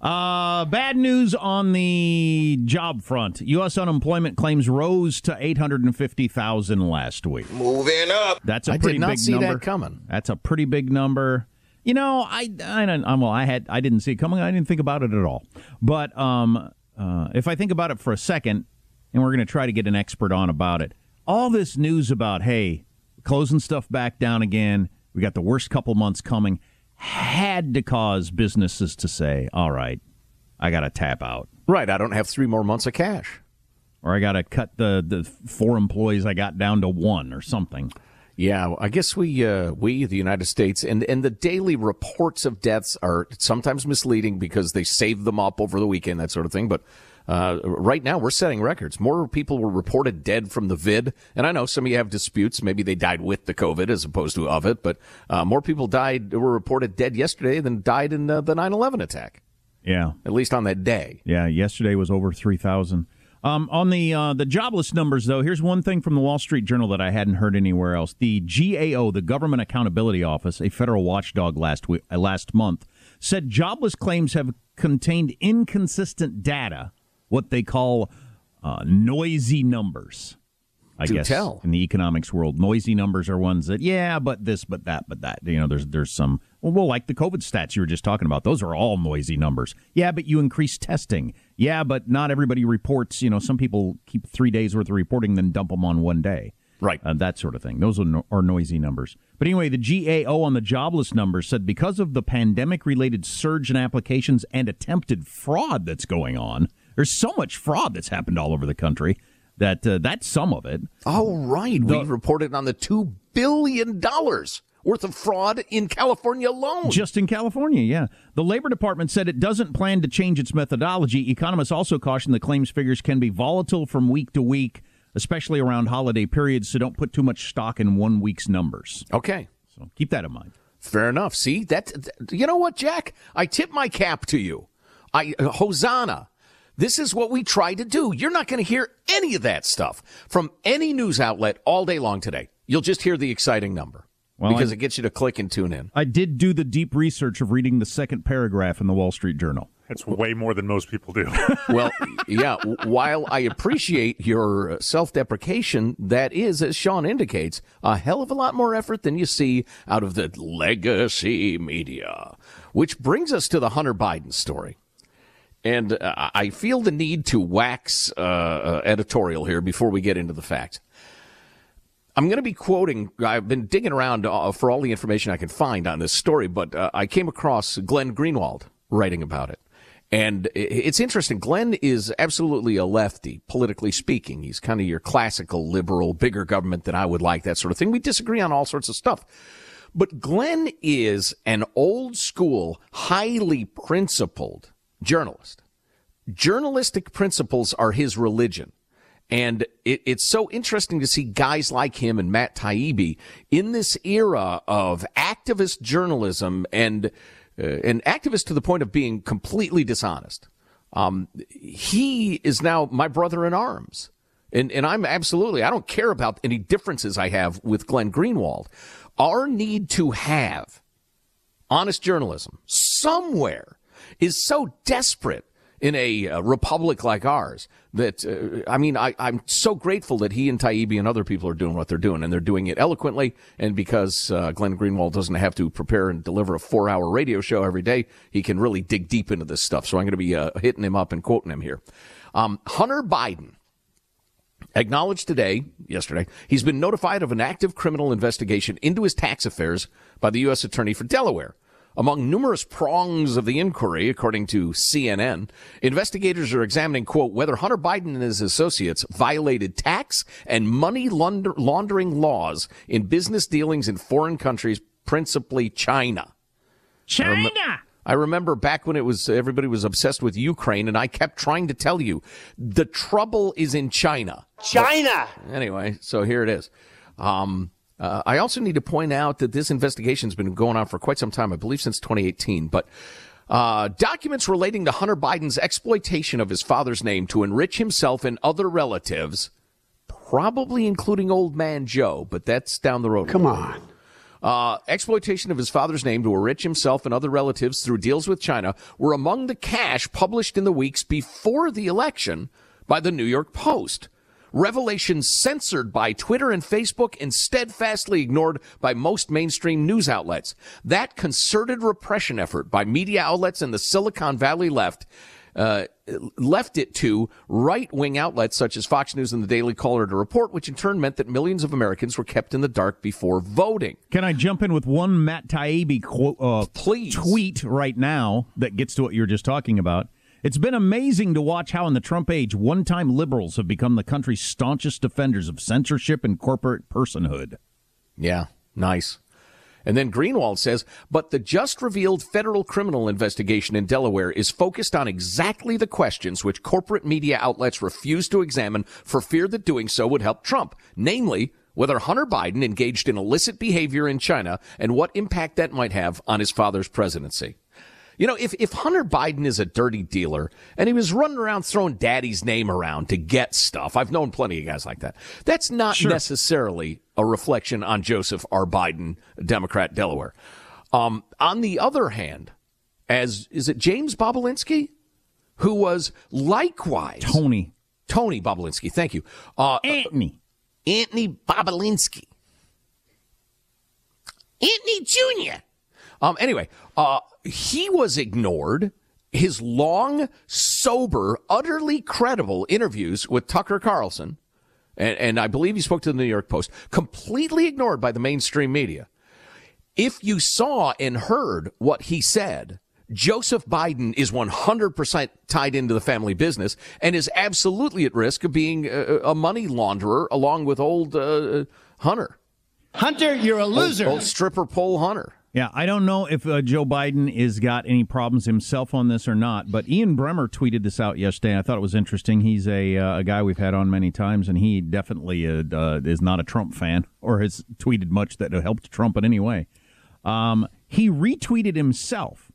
[0.04, 3.40] Uh, bad news on the job front.
[3.40, 3.78] U.S.
[3.78, 7.50] unemployment claims rose to 850,000 last week.
[7.50, 8.40] Moving up.
[8.44, 9.54] That's a I pretty did not big see number.
[9.54, 10.02] that coming.
[10.06, 11.48] That's a pretty big number.
[11.84, 14.40] You know, I, I don't, well, I had, I didn't see it coming.
[14.40, 15.42] I didn't think about it at all.
[15.80, 18.66] But um, uh, if I think about it for a second,
[19.14, 20.92] and we're going to try to get an expert on about it,
[21.26, 22.84] all this news about hey,
[23.22, 24.90] closing stuff back down again.
[25.14, 26.60] We got the worst couple months coming
[27.04, 30.00] had to cause businesses to say, all right,
[30.58, 31.48] I got to tap out.
[31.68, 31.88] Right.
[31.90, 33.42] I don't have three more months of cash.
[34.02, 37.42] Or I got to cut the, the four employees I got down to one or
[37.42, 37.92] something.
[38.36, 42.60] Yeah, I guess we, uh, we, the United States, and, and the daily reports of
[42.60, 46.52] deaths are sometimes misleading because they save them up over the weekend, that sort of
[46.52, 46.68] thing.
[46.68, 46.82] But
[47.26, 49.00] uh, right now, we're setting records.
[49.00, 52.10] More people were reported dead from the vid, and I know some of you have
[52.10, 52.62] disputes.
[52.62, 54.98] Maybe they died with the COVID as opposed to of it, but
[55.30, 59.42] uh, more people died were reported dead yesterday than died in uh, the 9/11 attack.
[59.82, 61.22] Yeah, at least on that day.
[61.24, 63.06] Yeah, yesterday was over three thousand.
[63.44, 66.64] Um, on the uh, the jobless numbers, though, here's one thing from the Wall Street
[66.64, 68.14] Journal that I hadn't heard anywhere else.
[68.18, 72.86] The GAO, the Government Accountability Office, a federal watchdog last week, uh, last month,
[73.20, 76.92] said jobless claims have contained inconsistent data,
[77.34, 78.12] what they call
[78.62, 80.36] uh, noisy numbers.
[80.96, 81.60] I guess tell.
[81.64, 85.22] in the economics world, noisy numbers are ones that yeah, but this, but that, but
[85.22, 85.40] that.
[85.42, 88.44] You know, there's there's some well, like the COVID stats you were just talking about.
[88.44, 89.74] Those are all noisy numbers.
[89.92, 91.34] Yeah, but you increase testing.
[91.56, 93.22] Yeah, but not everybody reports.
[93.22, 96.22] You know, some people keep three days worth of reporting, then dump them on one
[96.22, 96.52] day.
[96.80, 97.00] Right.
[97.04, 97.80] Uh, that sort of thing.
[97.80, 99.16] Those are, no, are noisy numbers.
[99.38, 103.70] But anyway, the GAO on the jobless numbers said because of the pandemic related surge
[103.70, 108.52] in applications and attempted fraud that's going on, there's so much fraud that's happened all
[108.52, 109.16] over the country
[109.56, 110.82] that uh, that's some of it.
[111.06, 111.84] All right.
[111.84, 114.00] The, we reported on the $2 billion
[114.84, 116.90] worth of fraud in California alone.
[116.90, 118.06] Just in California, yeah.
[118.34, 121.30] The Labor Department said it doesn't plan to change its methodology.
[121.30, 124.82] Economists also caution the claims figures can be volatile from week to week,
[125.14, 129.04] especially around holiday periods, so don't put too much stock in one week's numbers.
[129.12, 129.48] Okay.
[129.74, 130.52] So keep that in mind.
[130.78, 131.34] Fair enough.
[131.34, 131.92] See, that
[132.30, 133.14] you know what, Jack?
[133.34, 134.68] I tip my cap to you.
[135.14, 136.28] I uh, Hosanna.
[136.76, 138.12] This is what we try to do.
[138.16, 141.98] You're not going to hear any of that stuff from any news outlet all day
[141.98, 142.50] long today.
[142.66, 144.08] You'll just hear the exciting number.
[144.38, 145.92] Well, because I, it gets you to click and tune in.
[145.94, 149.38] I did do the deep research of reading the second paragraph in the Wall Street
[149.38, 149.70] Journal.
[149.88, 151.30] It's way more than most people do.
[151.68, 151.92] well,
[152.26, 152.56] yeah.
[152.84, 158.34] While I appreciate your self deprecation, that is, as Sean indicates, a hell of a
[158.34, 162.34] lot more effort than you see out of the legacy media.
[162.72, 164.78] Which brings us to the Hunter Biden story.
[165.64, 170.16] And uh, I feel the need to wax uh, uh, editorial here before we get
[170.18, 170.80] into the facts.
[172.16, 175.36] I'm going to be quoting, I've been digging around uh, for all the information I
[175.36, 179.58] can find on this story, but uh, I came across Glenn Greenwald writing about it.
[180.12, 181.40] And it's interesting.
[181.40, 184.44] Glenn is absolutely a lefty, politically speaking.
[184.44, 187.78] He's kind of your classical liberal, bigger government than I would like, that sort of
[187.78, 187.90] thing.
[187.90, 189.24] We disagree on all sorts of stuff.
[189.92, 194.72] But Glenn is an old school, highly principled
[195.04, 195.62] journalist.
[196.32, 198.72] Journalistic principles are his religion.
[199.30, 203.16] And it, it's so interesting to see guys like him and Matt Taibbi
[203.50, 207.06] in this era of activist journalism and
[207.58, 210.48] uh, an activist to the point of being completely dishonest.
[210.92, 214.10] Um, he is now my brother in arms.
[214.52, 218.66] And, and I'm absolutely, I don't care about any differences I have with Glenn Greenwald.
[219.18, 220.80] Our need to have
[221.68, 223.78] honest journalism somewhere
[224.20, 225.44] is so desperate
[225.84, 230.32] in a, a, republic like ours that uh, I mean I, am so grateful that
[230.32, 232.78] he and Taibbi and other people are doing what they're doing and they're doing it
[232.78, 237.10] eloquently and because uh, Glenn Greenwald doesn't have to prepare and deliver a four hour
[237.10, 240.12] radio show every day he can really dig deep into this stuff so I'm going
[240.12, 241.82] to be uh, hitting him up and quoting him here
[242.34, 243.52] um, Hunter Biden
[244.74, 249.88] acknowledged today yesterday he's been notified of an active criminal investigation into his tax affairs
[250.18, 250.64] by the U.S.
[250.64, 251.56] Attorney for Delaware
[251.96, 255.48] among numerous prongs of the inquiry, according to CNN,
[255.82, 262.20] investigators are examining, quote, whether Hunter Biden and his associates violated tax and money laundering
[262.20, 266.34] laws in business dealings in foreign countries, principally China.
[267.06, 267.30] China!
[267.30, 271.06] I, rem- I remember back when it was everybody was obsessed with Ukraine, and I
[271.06, 272.22] kept trying to tell you
[272.58, 274.46] the trouble is in China.
[274.62, 275.28] China!
[275.46, 276.70] But anyway, so here it is.
[277.18, 280.86] Um, uh, I also need to point out that this investigation has been going on
[280.86, 282.68] for quite some time, I believe since 2018.
[282.68, 282.88] But
[283.48, 288.38] uh, documents relating to Hunter Biden's exploitation of his father's name to enrich himself and
[288.42, 289.50] other relatives,
[290.08, 293.28] probably including old man Joe, but that's down the road.
[293.28, 293.80] Come on.
[294.42, 298.40] Uh, exploitation of his father's name to enrich himself and other relatives through deals with
[298.40, 302.50] China were among the cash published in the weeks before the election
[302.86, 304.08] by the New York Post
[304.54, 310.54] revelations censored by Twitter and Facebook and steadfastly ignored by most mainstream news outlets.
[310.84, 315.06] That concerted repression effort by media outlets and the Silicon Valley left
[315.56, 315.84] uh,
[316.36, 320.16] left it to right wing outlets such as Fox News and the Daily Caller to
[320.16, 323.40] report, which in turn meant that millions of Americans were kept in the dark before
[323.40, 323.96] voting.
[324.10, 327.14] Can I jump in with one Matt Taibbi quote, uh, Please.
[327.14, 330.08] tweet right now that gets to what you were just talking about?
[330.44, 333.96] It's been amazing to watch how, in the Trump age, one time liberals have become
[333.96, 337.54] the country's staunchest defenders of censorship and corporate personhood.
[338.18, 339.20] Yeah, nice.
[339.86, 344.94] And then Greenwald says, but the just revealed federal criminal investigation in Delaware is focused
[344.94, 349.88] on exactly the questions which corporate media outlets refuse to examine for fear that doing
[349.88, 354.94] so would help Trump, namely, whether Hunter Biden engaged in illicit behavior in China and
[354.94, 357.56] what impact that might have on his father's presidency.
[358.18, 361.64] You know, if, if Hunter Biden is a dirty dealer and he was running around
[361.64, 365.16] throwing daddy's name around to get stuff, I've known plenty of guys like that.
[365.44, 366.10] That's not sure.
[366.10, 368.66] necessarily a reflection on Joseph R.
[368.66, 370.34] Biden, Democrat, Delaware.
[370.92, 372.52] Um, on the other hand,
[373.08, 374.90] as is it James Bobulinski,
[375.56, 377.72] who was likewise Tony
[378.06, 378.92] Tony Bobulinski.
[378.92, 379.22] Thank you,
[379.58, 380.40] uh, Anthony
[380.86, 382.24] Anthony Bobulinski,
[384.60, 385.56] Anthony Jr.
[386.22, 388.92] Um, anyway, uh, he was ignored
[389.32, 394.38] his long, sober, utterly credible interviews with Tucker Carlson,
[394.96, 398.20] and, and I believe he spoke to the New York Post, completely ignored by the
[398.20, 399.08] mainstream media.
[399.96, 402.78] If you saw and heard what he said,
[403.12, 408.52] Joseph Biden is 100% tied into the family business and is absolutely at risk of
[408.52, 411.64] being a, a money launderer along with old uh,
[411.98, 412.38] Hunter.
[412.94, 414.06] Hunter, you're a loser.
[414.06, 415.34] Old, old stripper pole Hunter.
[415.54, 419.28] Yeah, I don't know if uh, Joe Biden has got any problems himself on this
[419.28, 421.56] or not, but Ian Bremmer tweeted this out yesterday.
[421.56, 422.40] I thought it was interesting.
[422.40, 426.00] He's a, uh, a guy we've had on many times, and he definitely uh, uh
[426.04, 429.68] is not a Trump fan or has tweeted much that helped Trump in any way.
[430.24, 432.50] Um, he retweeted himself.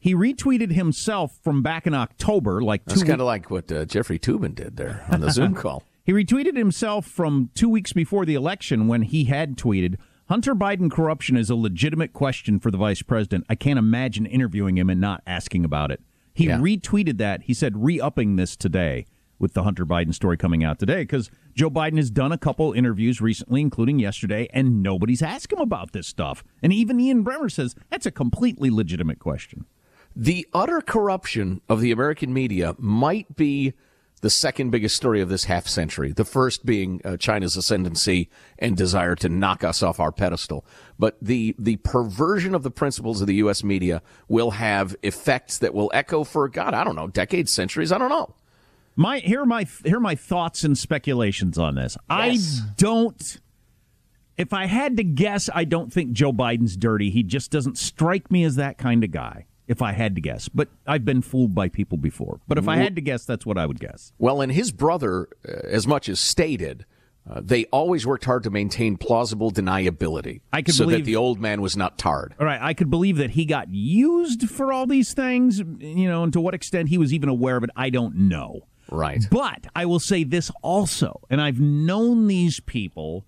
[0.00, 4.18] He retweeted himself from back in October, like That's kind of like what uh, Jeffrey
[4.18, 5.84] Toobin did there on the Zoom call.
[6.02, 9.96] He retweeted himself from two weeks before the election when he had tweeted,
[10.30, 13.44] Hunter Biden corruption is a legitimate question for the vice president.
[13.50, 16.00] I can't imagine interviewing him and not asking about it.
[16.32, 16.58] He yeah.
[16.58, 17.42] retweeted that.
[17.42, 19.06] He said, re upping this today
[19.40, 22.72] with the Hunter Biden story coming out today because Joe Biden has done a couple
[22.72, 26.44] interviews recently, including yesterday, and nobody's asked him about this stuff.
[26.62, 29.66] And even Ian Bremmer says that's a completely legitimate question.
[30.14, 33.72] The utter corruption of the American media might be
[34.20, 36.12] the second biggest story of this half century.
[36.12, 38.28] The first being uh, China's ascendancy
[38.58, 40.64] and desire to knock us off our pedestal.
[40.98, 43.64] But the, the perversion of the principles of the U.S.
[43.64, 47.98] media will have effects that will echo for, God, I don't know, decades, centuries, I
[47.98, 48.34] don't know.
[48.96, 51.96] My here are my here are my thoughts and speculations on this.
[52.10, 52.60] Yes.
[52.60, 53.40] I don't.
[54.36, 57.10] If I had to guess, I don't think Joe Biden's dirty.
[57.10, 59.46] He just doesn't strike me as that kind of guy.
[59.70, 62.40] If I had to guess, but I've been fooled by people before.
[62.48, 64.12] But if I had to guess, that's what I would guess.
[64.18, 66.86] Well, and his brother, uh, as much as stated,
[67.30, 71.14] uh, they always worked hard to maintain plausible deniability I could so believe, that the
[71.14, 72.34] old man was not tarred.
[72.40, 76.24] All right, I could believe that he got used for all these things, you know,
[76.24, 78.66] and to what extent he was even aware of it, I don't know.
[78.90, 79.24] Right.
[79.30, 83.24] But I will say this also, and I've known these people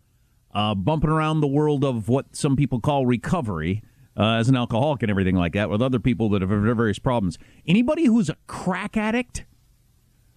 [0.52, 3.84] uh, bumping around the world of what some people call recovery.
[4.14, 7.38] Uh, as an alcoholic and everything like that, with other people that have various problems.
[7.66, 9.46] Anybody who's a crack addict,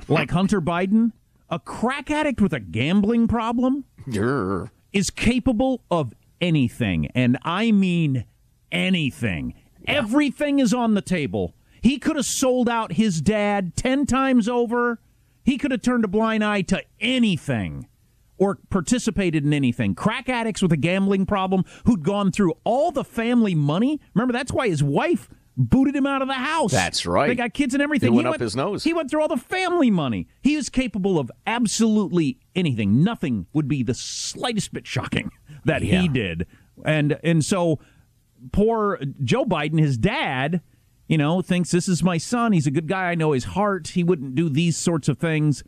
[0.08, 1.12] like Hunter Biden,
[1.50, 4.70] a crack addict with a gambling problem, Grr.
[4.94, 7.10] is capable of anything.
[7.14, 8.24] And I mean
[8.72, 9.54] anything.
[9.82, 9.96] Yeah.
[9.96, 11.54] Everything is on the table.
[11.82, 15.00] He could have sold out his dad 10 times over
[15.46, 17.88] he could have turned a blind eye to anything
[18.38, 19.96] or participated in anything.
[19.96, 24.00] Crack addicts with a gambling problem who'd gone through all the family money.
[24.14, 26.72] Remember, that's why his wife booted him out of the house.
[26.72, 27.28] That's right.
[27.28, 28.12] They got kids and everything.
[28.12, 28.84] He went, he went up his nose.
[28.84, 30.28] He went through all the family money.
[30.42, 33.04] He is capable of absolutely anything.
[33.04, 35.32] Nothing would be the slightest bit shocking
[35.66, 36.02] that yeah.
[36.02, 36.48] he did.
[36.84, 37.80] And and so
[38.52, 40.62] poor Joe Biden, his dad,
[41.08, 42.52] you know, thinks this is my son.
[42.52, 43.12] He's a good guy.
[43.12, 43.90] I know his heart.
[43.90, 45.64] He wouldn't do these sorts of things.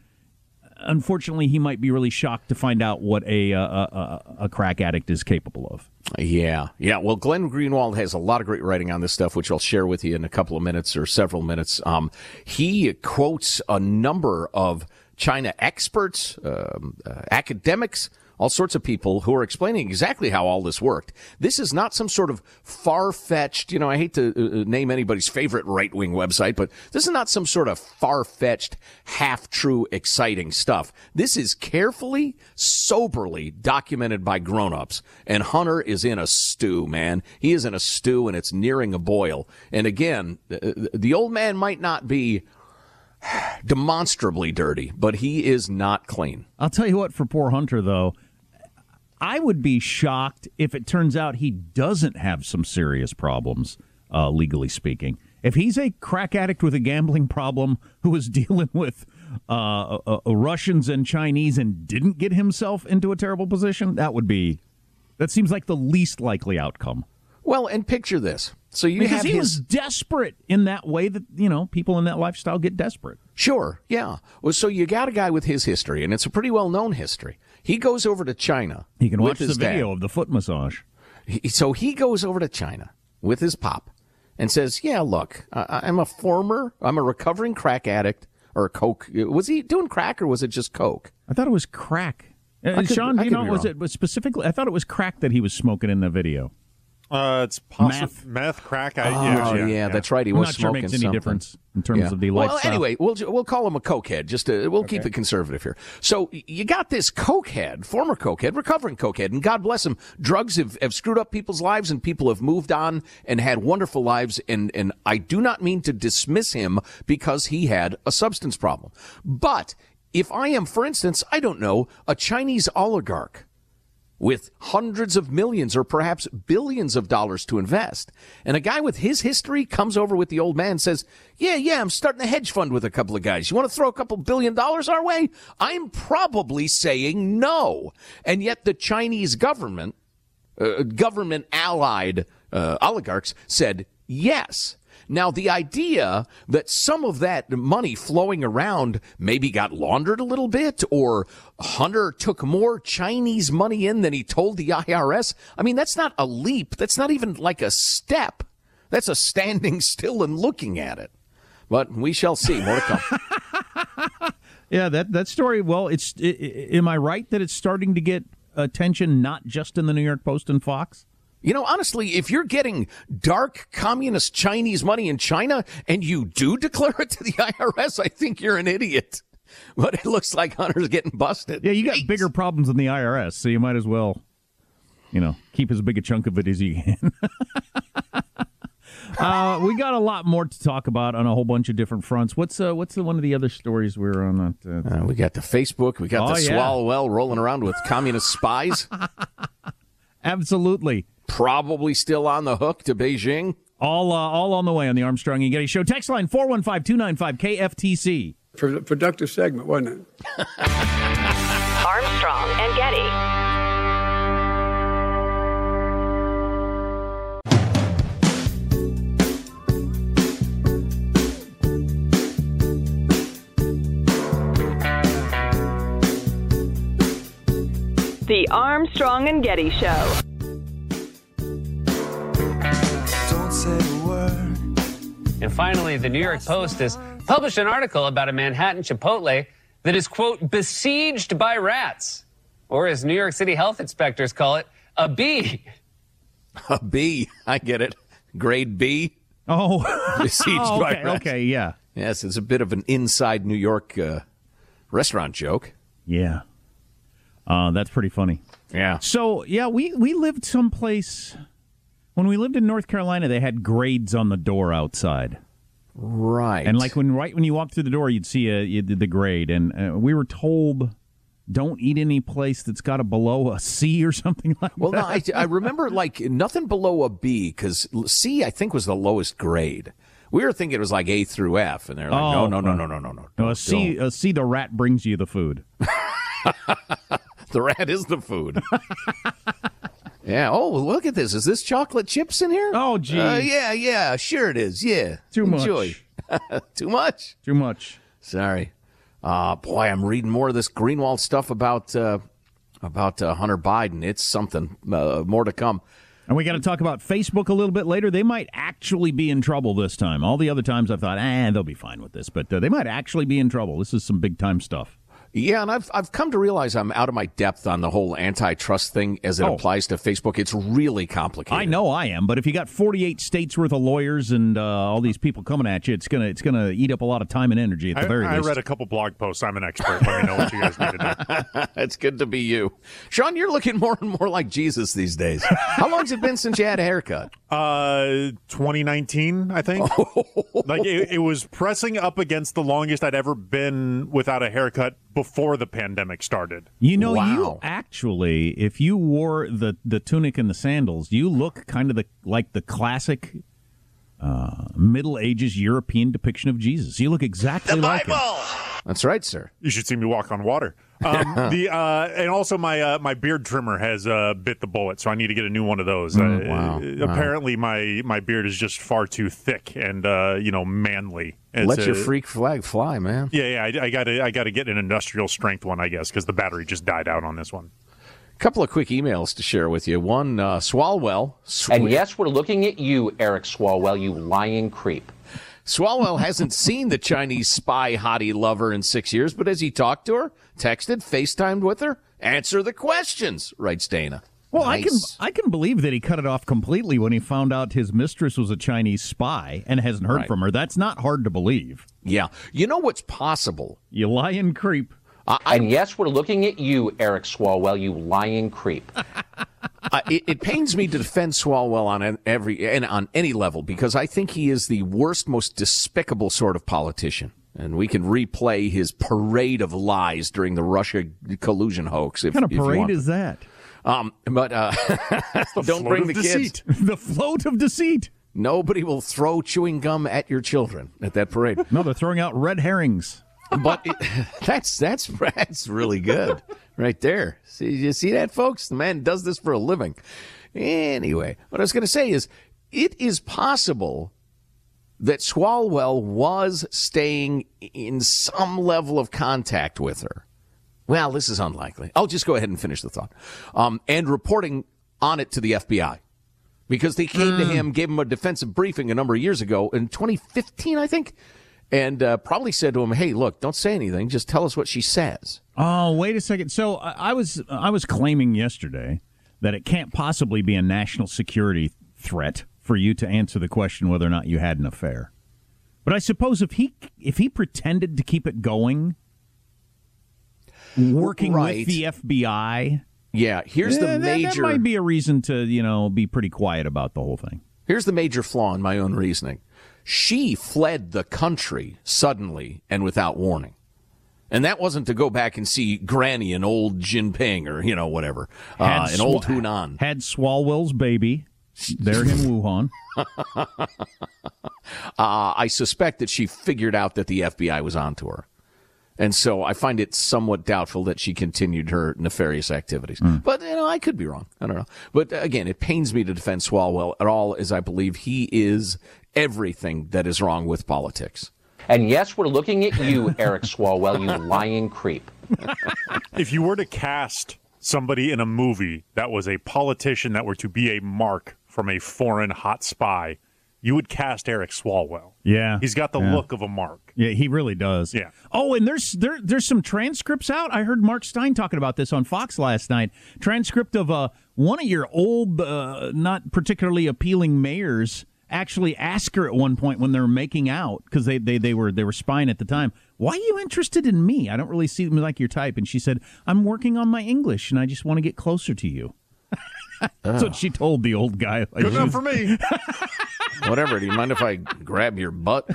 [0.79, 4.81] Unfortunately, he might be really shocked to find out what a a, a, a crack
[4.81, 5.89] addict is capable of.
[6.17, 6.97] Yeah, yeah.
[6.97, 9.85] Well, Glenn Greenwald has a lot of great writing on this stuff, which I'll share
[9.85, 11.81] with you in a couple of minutes or several minutes.
[11.85, 12.11] Um,
[12.45, 14.85] he quotes a number of
[15.17, 20.61] China experts, um, uh, academics all sorts of people who are explaining exactly how all
[20.61, 21.13] this worked.
[21.39, 24.63] This is not some sort of far fetched, you know, I hate to uh, uh
[24.65, 28.77] name anybody's favorite right wing website, but this is not some sort of far fetched,
[29.05, 30.91] half true, exciting stuff.
[31.15, 35.01] This is carefully, soberly documented by grown ups.
[35.25, 37.23] And Hunter is in a stew, man.
[37.39, 39.47] He is in a stew and it's nearing a boil.
[39.71, 42.43] And again, the old man might not be
[43.65, 46.45] demonstrably dirty, but he is not clean.
[46.59, 48.13] I'll tell you what, for poor Hunter, though,
[49.19, 53.77] I would be shocked if it turns out he doesn't have some serious problems,
[54.13, 55.17] uh, legally speaking.
[55.43, 59.05] If he's a crack addict with a gambling problem who is dealing with
[59.49, 64.27] uh, uh, Russians and Chinese and didn't get himself into a terrible position, that would
[64.27, 64.59] be
[65.17, 67.05] that seems like the least likely outcome.
[67.43, 68.53] Well, and picture this.
[68.69, 69.39] So you because he his...
[69.39, 73.17] was desperate in that way that you know people in that lifestyle get desperate.
[73.33, 74.17] Sure, yeah.
[74.41, 76.91] Well, so you got a guy with his history, and it's a pretty well known
[76.91, 77.39] history.
[77.67, 78.85] He goes over to China.
[78.97, 79.93] He can watch the video dad.
[79.95, 80.83] of the foot massage.
[81.25, 83.89] He, so he goes over to China with his pop
[84.37, 88.25] and says, "Yeah, look, I, I'm a former, I'm a recovering crack addict
[88.55, 89.09] or a coke.
[89.13, 91.11] Was he doing crack or was it just coke?
[91.27, 92.35] I thought it was crack.
[92.65, 94.45] Uh, could, Sean, do you know was it was specifically?
[94.45, 96.53] I thought it was crack that he was smoking in the video.
[97.09, 98.25] Uh, it's possible Meth.
[98.25, 98.97] meth, crack.
[98.97, 100.25] I, Oh, yeah, yeah, yeah, that's right.
[100.27, 101.11] He I'm was not sure it smoking makes any something.
[101.13, 102.11] difference in terms Yeah.
[102.11, 102.59] of the lifestyle.
[102.63, 104.25] well, anyway, we'll we'll call him a cokehead.
[104.25, 105.77] Just to, we'll keep it conservative here.
[106.01, 109.95] So you got this cokehead, former cokehead, recovering cokehead, and God bless him.
[110.19, 114.03] Drugs have, have screwed up people's lives, and people have moved on and had wonderful
[114.03, 114.41] lives.
[114.49, 118.91] And and I do not mean to dismiss him because he had a substance problem,
[119.23, 119.75] but
[120.13, 123.45] if I am, for instance, I don't know, a Chinese oligarch
[124.19, 128.11] with hundreds of millions or perhaps billions of dollars to invest.
[128.45, 131.05] And a guy with his history comes over with the old man says,
[131.37, 133.49] yeah, yeah, I'm starting a hedge fund with a couple of guys.
[133.49, 135.29] You want to throw a couple billion dollars our way?
[135.59, 137.93] I'm probably saying no.
[138.25, 139.95] And yet the Chinese government,
[140.59, 144.76] uh, government allied uh, oligarchs said yes.
[145.09, 150.47] Now, the idea that some of that money flowing around maybe got laundered a little
[150.47, 151.27] bit or
[151.59, 156.13] Hunter took more Chinese money in than he told the IRS, I mean, that's not
[156.17, 156.75] a leap.
[156.75, 158.43] That's not even like a step.
[158.89, 161.11] That's a standing still and looking at it.
[161.69, 162.61] But we shall see.
[162.61, 164.33] More to come.
[164.69, 165.61] Yeah, that that story.
[165.61, 166.13] Well, it's.
[166.21, 169.93] i i am I right that it's starting to get attention, not just in the
[169.93, 171.05] New York Post and Fox?
[171.41, 172.87] You know, honestly, if you're getting
[173.19, 178.07] dark communist Chinese money in China and you do declare it to the IRS, I
[178.07, 179.21] think you're an idiot.
[179.77, 181.63] But it looks like Hunter's getting busted.
[181.63, 184.21] Yeah, you got bigger problems than the IRS, so you might as well,
[185.11, 187.13] you know, keep as big a chunk of it as you can.
[189.19, 192.03] uh, we got a lot more to talk about on a whole bunch of different
[192.03, 192.35] fronts.
[192.35, 194.55] What's uh, what's the, one of the other stories we are on?
[194.63, 195.99] That, uh, we got the Facebook.
[195.99, 196.51] We got Oh, the yeah.
[196.51, 198.87] Swalwell rolling around with communist spies.
[200.23, 201.05] Absolutely.
[201.27, 203.55] Probably still on the hook to Beijing.
[203.79, 205.83] All uh, all on the way on the Armstrong and Getty Show.
[205.83, 208.35] Text line 415-295 KFTC.
[208.85, 210.47] Productive segment, wasn't it?
[211.85, 213.37] Armstrong and Getty.
[228.25, 230.19] The Armstrong and Getty Show.
[235.57, 239.45] Finally, the New York Post has published an article about a Manhattan Chipotle
[239.83, 242.23] that is, quote, besieged by rats.
[242.69, 244.67] Or as New York City health inspectors call it,
[244.97, 245.63] a bee.
[246.69, 247.29] A B.
[247.45, 247.95] I get it.
[248.37, 249.15] Grade B.
[249.47, 249.83] Oh.
[250.21, 251.21] Besieged Oh, by okay, rats.
[251.21, 251.73] okay, yeah.
[251.95, 254.19] Yes, it's a bit of an inside New York uh,
[254.91, 255.73] restaurant joke.
[256.05, 256.41] Yeah.
[257.45, 258.41] Uh, that's pretty funny.
[258.73, 258.99] Yeah.
[258.99, 261.37] So yeah, we we lived someplace
[262.15, 263.27] when we lived in North Carolina.
[263.27, 265.37] They had grades on the door outside,
[265.97, 266.65] right?
[266.65, 269.07] And like when right when you walked through the door, you'd see a, you, the
[269.07, 270.95] grade, and uh, we were told
[271.51, 275.27] don't eat any place that's got a below a C or something like Well, that.
[275.27, 278.95] no, I, I remember like nothing below a B because C I think was the
[278.95, 279.93] lowest grade.
[280.29, 282.59] We were thinking it was like A through F, and they're like, Oh, no, no,
[282.59, 283.27] no, uh, no, no, no, no.
[283.37, 284.33] No, a don't- C, a C.
[284.33, 285.63] The rat brings you the food.
[287.51, 288.61] The rat is the food.
[290.27, 290.49] yeah.
[290.51, 291.33] Oh, look at this.
[291.33, 292.71] Is this chocolate chips in here?
[292.73, 293.19] Oh, gee.
[293.19, 294.15] Uh, yeah, yeah.
[294.15, 294.83] Sure it is.
[294.83, 295.17] Yeah.
[295.31, 296.03] Too much.
[296.75, 297.37] Too much.
[297.43, 297.99] Too much.
[298.19, 298.73] Sorry.
[299.23, 302.19] Uh, boy, I'm reading more of this Greenwald stuff about uh,
[302.81, 304.03] about uh, Hunter Biden.
[304.03, 304.77] It's something.
[304.91, 305.81] Uh, more to come.
[306.27, 308.11] And we got to talk about Facebook a little bit later.
[308.11, 310.25] They might actually be in trouble this time.
[310.25, 312.67] All the other times I've thought, eh, they'll be fine with this, but uh, they
[312.67, 313.79] might actually be in trouble.
[313.79, 314.99] This is some big time stuff.
[315.33, 318.15] Yeah, and I've I've come to realize I'm out of my depth on the whole
[318.17, 319.53] antitrust thing as it Oh.
[319.55, 320.37] applies to Facebook.
[320.39, 321.59] It's really complicated.
[321.59, 324.61] I know I am, but if you got 48 states worth of lawyers and uh,
[324.63, 327.29] all these people coming at you, it's gonna it's gonna eat up a lot of
[327.29, 328.45] time and energy at the I, very I least.
[328.45, 329.43] I read a couple blog posts.
[329.43, 330.01] I'm an expert.
[330.05, 331.61] Let me know what you guys need to do.
[331.81, 332.73] it's good to be you,
[333.09, 333.35] Sean.
[333.35, 335.43] You're looking more and more like Jesus these days.
[335.45, 337.31] How long's it been since you had a haircut?
[337.49, 339.89] Uh, 2019, I think.
[340.65, 344.95] like it, it was pressing up against the longest I'd ever been without a haircut
[345.17, 346.69] before the pandemic started.
[346.77, 351.65] You know, you actually, if you wore the the tunic and the sandals, you look
[351.65, 353.33] kind of the like the classic
[354.21, 356.99] uh, Middle Ages European depiction of Jesus.
[356.99, 358.15] You look exactly like him.
[358.85, 359.49] That's right, sir.
[359.59, 360.75] You should see me walk on water.
[361.03, 364.99] Um, the uh, and also my uh, my beard trimmer has uh, bit the bullet,
[364.99, 366.15] so I need to get a new one of those.
[366.15, 366.79] Mm, uh, wow.
[366.79, 367.13] Wow.
[367.13, 371.37] Apparently, my my beard is just far too thick and uh, you know manly.
[371.53, 373.29] It's Let your freak flag fly, man.
[373.31, 373.81] Yeah, yeah.
[373.81, 376.25] I, I got to I got to get an industrial strength one, I guess, because
[376.25, 377.71] the battery just died out on this one.
[378.37, 379.99] couple of quick emails to share with you.
[379.99, 381.33] One, uh, Swalwell.
[381.71, 385.11] And yes, we're looking at you, Eric Swalwell, you lying creep.
[385.67, 390.05] Swalwell hasn't seen the Chinese spy hottie lover in six years, but has he talked
[390.05, 391.99] to her, texted, FaceTimed with her?
[392.21, 394.23] Answer the questions, writes Dana.
[394.49, 394.79] Well, nice.
[394.79, 397.73] I can I can believe that he cut it off completely when he found out
[397.73, 400.27] his mistress was a Chinese spy and hasn't heard right.
[400.27, 400.51] from her.
[400.51, 401.85] That's not hard to believe.
[402.01, 403.77] Yeah, you know what's possible?
[403.89, 404.93] You lying creep.
[405.27, 408.89] Uh, and yes, we're looking at you, Eric Swalwell, you lying creep.
[408.95, 413.93] uh, it, it, pains me to defend Swalwell on every and on any level because
[413.93, 417.33] I think he is the worst, most despicable sort of politician.
[417.57, 421.05] And we can replay his parade of lies during the Russia
[421.41, 422.23] collusion hoax.
[422.23, 423.39] If, what kind of parade is that?
[423.83, 424.71] Um, but uh,
[425.63, 426.63] don't bring the deceit.
[426.65, 426.81] kids.
[426.81, 428.11] the float of deceit.
[428.33, 431.59] Nobody will throw chewing gum at your children at that parade.
[431.71, 433.23] No, they're throwing out red herrings.
[433.51, 433.95] But it,
[434.45, 436.41] that's that's that's really good
[436.77, 437.39] right there.
[437.45, 438.69] See, you see that, folks?
[438.69, 439.95] The man does this for a living.
[440.55, 442.27] Anyway, what I was going to say is,
[442.71, 444.11] it is possible
[444.99, 450.27] that Swalwell was staying in some level of contact with her
[450.87, 451.91] well, this is unlikely.
[451.95, 453.11] I'll just go ahead and finish the thought.
[453.53, 454.63] Um, and reporting
[455.01, 455.99] on it to the FBI
[456.69, 457.37] because they came mm.
[457.39, 457.51] to hmm.
[457.51, 461.13] him, gave him a defensive briefing a number of years ago in 2015, I think,
[461.71, 464.09] and uh, probably said to him, "Hey, look, don't say anything.
[464.09, 466.51] Just tell us what she says." Oh, wait a second.
[466.51, 469.01] So I was I was claiming yesterday
[469.41, 473.89] that it can't possibly be a national security threat for you to answer the question
[473.89, 475.11] whether or not you had an affair.
[475.83, 478.95] But I suppose if he if he pretended to keep it going
[480.77, 481.57] working right.
[481.57, 482.83] with the FBI.
[483.13, 484.27] Yeah, here's the major.
[484.27, 487.17] That, that might be a reason to you know be pretty quiet about the whole
[487.17, 487.41] thing.
[487.65, 489.41] Here's the major flaw in my own reasoning.
[489.89, 493.53] She fled the country suddenly and without warning.
[494.29, 497.87] And that wasn't to go back and see Granny and old Jinping or, you know,
[497.87, 498.27] whatever,
[498.59, 499.79] uh, and old Hunan.
[499.79, 501.25] Had Swalwell's baby
[501.79, 502.69] there in Wuhan.
[503.37, 503.45] uh,
[504.97, 508.27] I suspect that she figured out that the FBI was onto her.
[508.99, 512.99] And so I find it somewhat doubtful that she continued her nefarious activities.
[512.99, 513.23] Mm.
[513.23, 514.27] But, you know, I could be wrong.
[514.41, 514.65] I don't know.
[514.91, 518.29] But uh, again, it pains me to defend Swalwell at all, as I believe he
[518.31, 518.77] is
[519.15, 521.31] everything that is wrong with politics.
[521.67, 525.09] And yes, we're looking at you, Eric Swalwell, you lying creep.
[526.17, 530.35] if you were to cast somebody in a movie that was a politician that were
[530.35, 533.17] to be a mark from a foreign hot spy,
[533.61, 535.13] you would cast Eric Swalwell.
[535.23, 536.15] Yeah, he's got the yeah.
[536.15, 536.93] look of a Mark.
[536.95, 537.93] Yeah, he really does.
[537.93, 538.11] Yeah.
[538.31, 540.53] Oh, and there's there there's some transcripts out.
[540.53, 542.91] I heard Mark Steyn talking about this on Fox last night.
[543.19, 549.27] Transcript of uh, one of your old, uh, not particularly appealing mayors actually ask her
[549.27, 551.91] at one point when they were making out because they, they they were they were
[551.91, 552.71] spying at the time.
[552.97, 554.29] Why are you interested in me?
[554.29, 555.57] I don't really seem like your type.
[555.57, 558.53] And she said, "I'm working on my English, and I just want to get closer
[558.53, 558.93] to you."
[560.03, 561.39] That's what she told the old guy.
[561.51, 562.37] Like, Good enough for me.
[563.47, 563.79] Whatever.
[563.79, 565.47] Do you mind if I grab your butt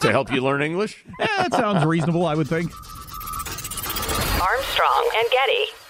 [0.00, 1.04] to help you learn English?
[1.18, 2.72] Yeah, that sounds reasonable, I would think.
[4.40, 5.83] Armstrong and Getty.